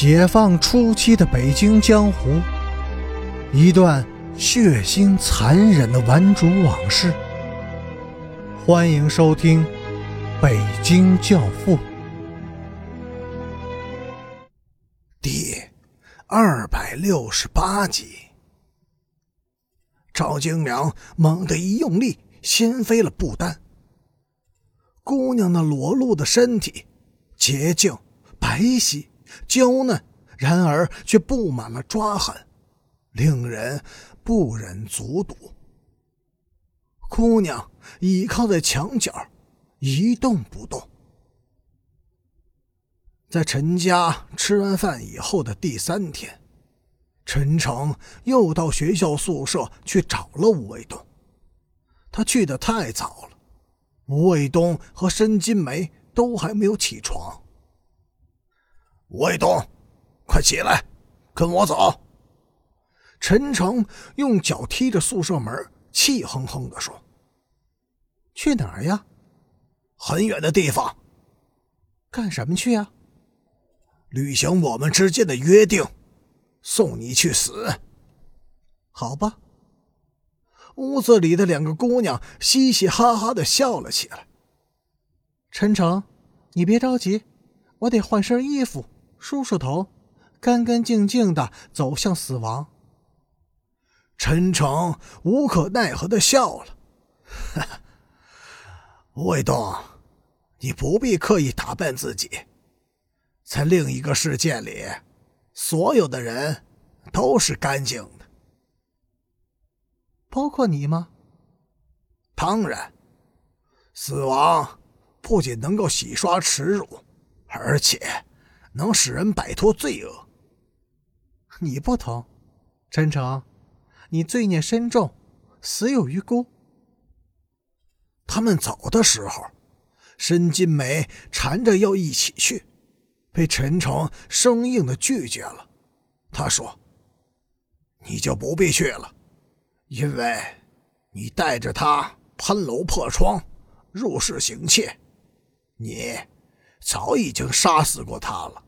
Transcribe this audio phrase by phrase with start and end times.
[0.00, 2.40] 解放初期的北京江湖，
[3.52, 7.12] 一段血腥残忍的顽主往事。
[8.64, 9.64] 欢迎收听
[10.40, 11.76] 《北京教父》
[15.20, 15.60] 第
[16.28, 18.18] 二百六十八集。
[20.14, 23.60] 赵京良猛地一用力，掀飞了布单。
[25.02, 26.84] 姑娘那裸露的身体，
[27.36, 27.98] 洁净
[28.38, 29.07] 白皙。
[29.46, 30.04] 娇嫩，
[30.36, 32.46] 然而却布满了抓痕，
[33.12, 33.82] 令人
[34.22, 35.36] 不忍卒睹。
[37.08, 39.28] 姑娘倚靠在墙角，
[39.78, 40.88] 一动不动。
[43.30, 46.40] 在陈家吃完饭以后的第三天，
[47.26, 51.06] 陈诚又到学校宿舍去找了吴卫东。
[52.10, 53.36] 他去的太早了，
[54.06, 57.42] 吴卫东和申金梅都还没有起床。
[59.08, 59.58] 吴卫东，
[60.26, 60.84] 快起来，
[61.34, 61.98] 跟我走。
[63.18, 63.84] 陈诚
[64.16, 65.54] 用脚踢着宿舍门，
[65.90, 67.02] 气哼哼地说
[68.34, 69.06] ：“去哪儿呀？
[69.96, 70.96] 很远的地方。
[72.10, 72.90] 干什么去呀？
[74.10, 75.84] 履行我们之间的约定，
[76.60, 77.80] 送你去死。
[78.90, 79.38] 好吧。”
[80.76, 84.28] 屋子里的两个姑娘嘻嘻哈哈的笑了起来。
[85.50, 86.04] 陈诚，
[86.52, 87.24] 你别着急，
[87.80, 88.84] 我得换身衣服。
[89.18, 89.88] 梳梳头，
[90.40, 92.66] 干干净净的走向死亡。
[94.16, 96.76] 陈诚无可奈何的笑了
[99.14, 99.74] ：“吴卫东，
[100.58, 102.46] 你不必刻意打扮自己，
[103.44, 104.86] 在另一个世界里，
[105.52, 106.64] 所有的人
[107.12, 108.26] 都是干净的，
[110.28, 111.08] 包括你吗？
[112.34, 112.92] 当然，
[113.94, 114.80] 死亡
[115.20, 117.04] 不仅能够洗刷耻辱，
[117.46, 118.00] 而且……”
[118.72, 120.28] 能使人摆脱罪恶。
[121.60, 122.24] 你不同，
[122.90, 123.42] 陈诚，
[124.10, 125.12] 你罪孽深重，
[125.60, 126.46] 死有余辜。
[128.26, 129.46] 他们走的时候，
[130.16, 132.64] 申金梅缠着要一起去，
[133.32, 135.68] 被陈诚生硬的拒绝了。
[136.30, 136.78] 他说
[138.06, 139.12] ：“你就不必去了，
[139.88, 140.38] 因为
[141.10, 143.42] 你带着他攀楼破窗，
[143.90, 144.96] 入室行窃，
[145.76, 146.14] 你
[146.80, 148.64] 早已经杀死过他了。”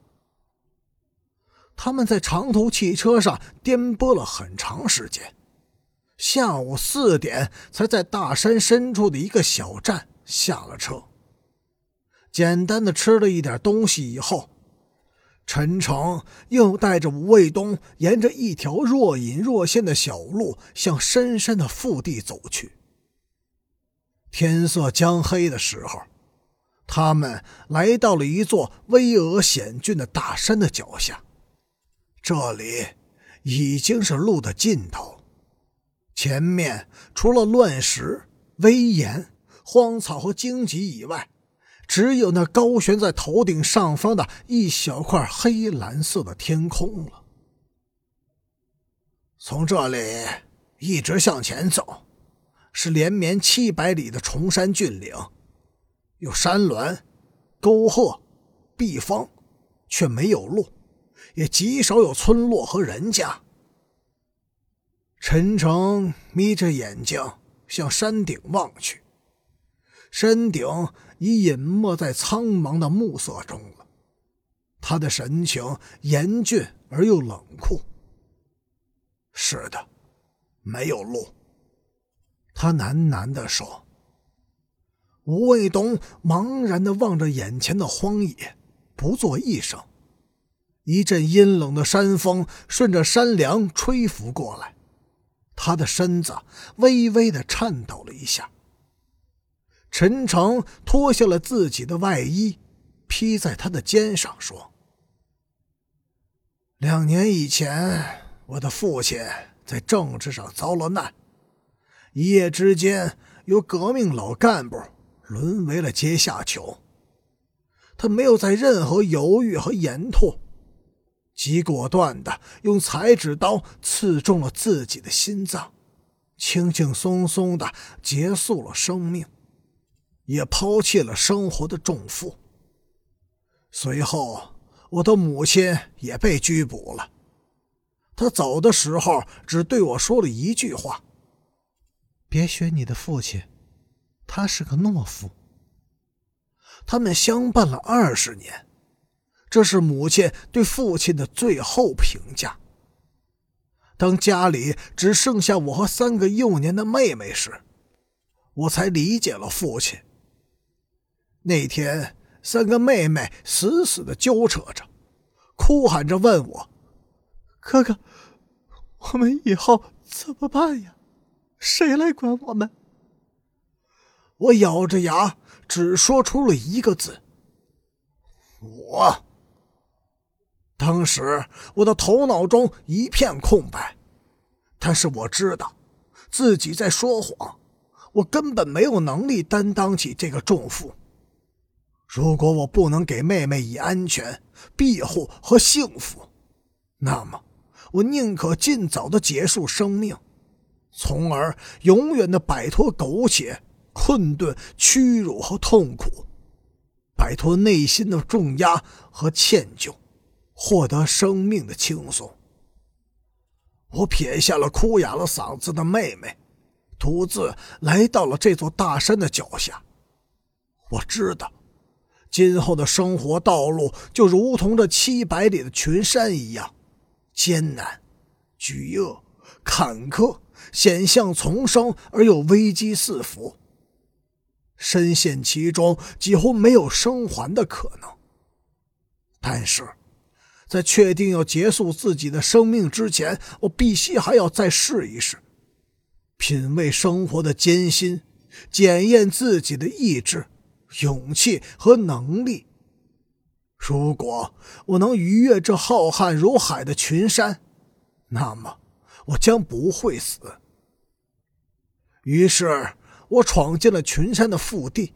[1.76, 5.34] 他们在长途汽车上颠簸了很长时间，
[6.18, 11.04] 下午四点才在大山深处的一个小站下了车。
[12.30, 14.50] 简单的吃了一点东西以后，
[15.46, 22.72] 陈诚又带着吴卫东沿着一条若隐若现的小路向深深的腹地走去。
[24.30, 26.02] 天色将黑的时候，
[26.92, 31.22] 他们来到了一座巍峨险峻的大山的脚下。
[32.20, 32.88] 这里
[33.44, 35.20] 已经是路的尽头，
[36.16, 38.22] 前面除了乱石、
[38.56, 39.30] 危岩、
[39.64, 41.28] 荒草和荆棘以外，
[41.86, 47.22] 只有那高悬在头顶上方的一小块黑蓝色的天空了。
[49.38, 50.26] 从这里
[50.80, 52.02] 一直向前走，
[52.72, 55.14] 是连绵七百里的崇山峻岭，
[56.20, 57.02] 有山峦、
[57.60, 58.22] 沟壑、
[58.76, 59.28] 碧峰，
[59.88, 60.72] 却没有路。
[61.34, 63.42] 也极少有村落和人家。
[65.18, 67.22] 陈诚眯着眼睛
[67.68, 69.02] 向山顶望去，
[70.10, 70.66] 山顶
[71.18, 73.86] 已隐没在苍茫的暮色中了。
[74.80, 77.80] 他的神情严峻而又冷酷。
[79.32, 79.88] 是的，
[80.62, 81.28] 没有路。
[82.54, 83.86] 他喃喃地说。
[85.30, 88.56] 吴卫东茫然地望着眼前的荒野，
[88.96, 89.80] 不作一声。
[90.82, 94.74] 一阵阴冷的山风顺着山梁吹拂过来，
[95.54, 96.36] 他的身子
[96.78, 98.50] 微微的颤抖了一下。
[99.92, 102.58] 陈诚脱下了自己的外衣，
[103.06, 104.72] 披在他的肩上，说
[106.78, 109.20] ：“两年以前，我的父亲
[109.64, 111.14] 在政治上遭了难，
[112.14, 114.76] 一夜之间由革命老干部
[115.30, 116.78] 沦为了阶下囚。
[117.96, 120.38] 他没有在任何犹豫和延拓。”
[121.34, 125.72] 极果断的用裁纸刀刺中了自己的心脏，
[126.36, 127.72] 轻轻松松的
[128.02, 129.24] 结束了生命，
[130.26, 132.36] 也抛弃了生活的重负。
[133.70, 134.54] 随后，
[134.90, 137.10] 我的母亲也被拘捕了。
[138.14, 141.02] 他走的时候只对我说了一句话
[142.28, 143.42] ：“别学你的父亲，
[144.30, 145.30] 他是个懦夫。”
[146.86, 148.66] 他们相伴了二十年。
[149.50, 152.56] 这是母亲对父亲的最后评价。
[153.96, 157.60] 当家里只剩下我和三个幼年的妹妹时，
[158.54, 159.98] 我才理解了父亲。
[161.42, 164.88] 那天，三个妹妹死死的揪扯着，
[165.56, 166.70] 哭喊着问我
[167.58, 167.98] ：“哥哥，
[168.98, 170.94] 我们以后怎么办呀？
[171.58, 172.70] 谁来管我们？”
[174.40, 175.36] 我咬着牙，
[175.68, 177.20] 只说出了一个字
[178.60, 179.24] ：“我。”
[180.78, 181.44] 当时
[181.74, 183.94] 我的头脑中一片空白，
[184.78, 185.70] 但是我知道
[186.30, 187.58] 自己在说谎，
[188.12, 190.94] 我根本没有能力担当起这个重负。
[192.08, 194.42] 如果我不能给妹妹以安全
[194.74, 196.26] 庇护和幸福，
[196.96, 197.38] 那么
[197.92, 200.16] 我宁可尽早的结束生命，
[200.90, 206.26] 从而永远的摆脱苟且、困顿、屈辱和痛苦，
[207.16, 209.94] 摆脱内心的重压和歉疚。
[210.62, 212.36] 获得生命的轻松。
[213.92, 216.36] 我撇下了哭哑了嗓子的妹妹，
[216.98, 219.82] 独自来到了这座大山的脚下。
[220.90, 221.50] 我知道，
[222.30, 226.74] 今后的生活道路就如同这七百里的群山一样，
[227.32, 228.02] 艰难、
[228.58, 229.24] 巨恶、
[229.64, 230.40] 坎坷、
[230.72, 233.56] 险象丛生而又危机四伏。
[234.80, 238.10] 深陷其中，几乎没有生还的可能。
[239.40, 239.88] 但是。
[240.66, 245.38] 在确定要结束自己的生命之前，我必须还要再试一试，
[246.36, 248.20] 品味生活的艰辛，
[248.70, 250.46] 检验自己的意志、
[251.00, 252.68] 勇气和能力。
[253.76, 254.54] 如果
[254.86, 257.60] 我能逾越这浩瀚如海的群山，
[258.28, 258.78] 那么
[259.26, 260.38] 我将不会死。
[262.22, 262.94] 于是，
[263.30, 265.14] 我闯进了群山的腹地，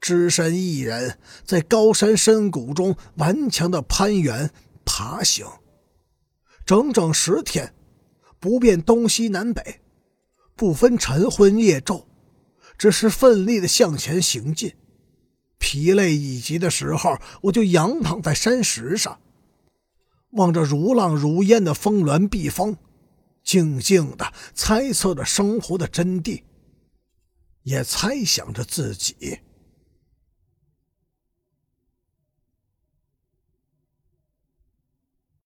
[0.00, 4.50] 只身一人在高山深谷中顽强的攀援。
[4.90, 5.46] 爬行，
[6.64, 7.74] 整整十天，
[8.40, 9.80] 不辨东西南北，
[10.56, 12.06] 不分晨昏夜昼，
[12.78, 14.74] 只是奋力的向前行进。
[15.58, 19.20] 疲累已极的时候，我就仰躺在山石上，
[20.30, 22.74] 望着如浪如烟的峰峦碧峰，
[23.44, 26.44] 静静的猜测着生活的真谛，
[27.68, 29.40] 也猜想着自己。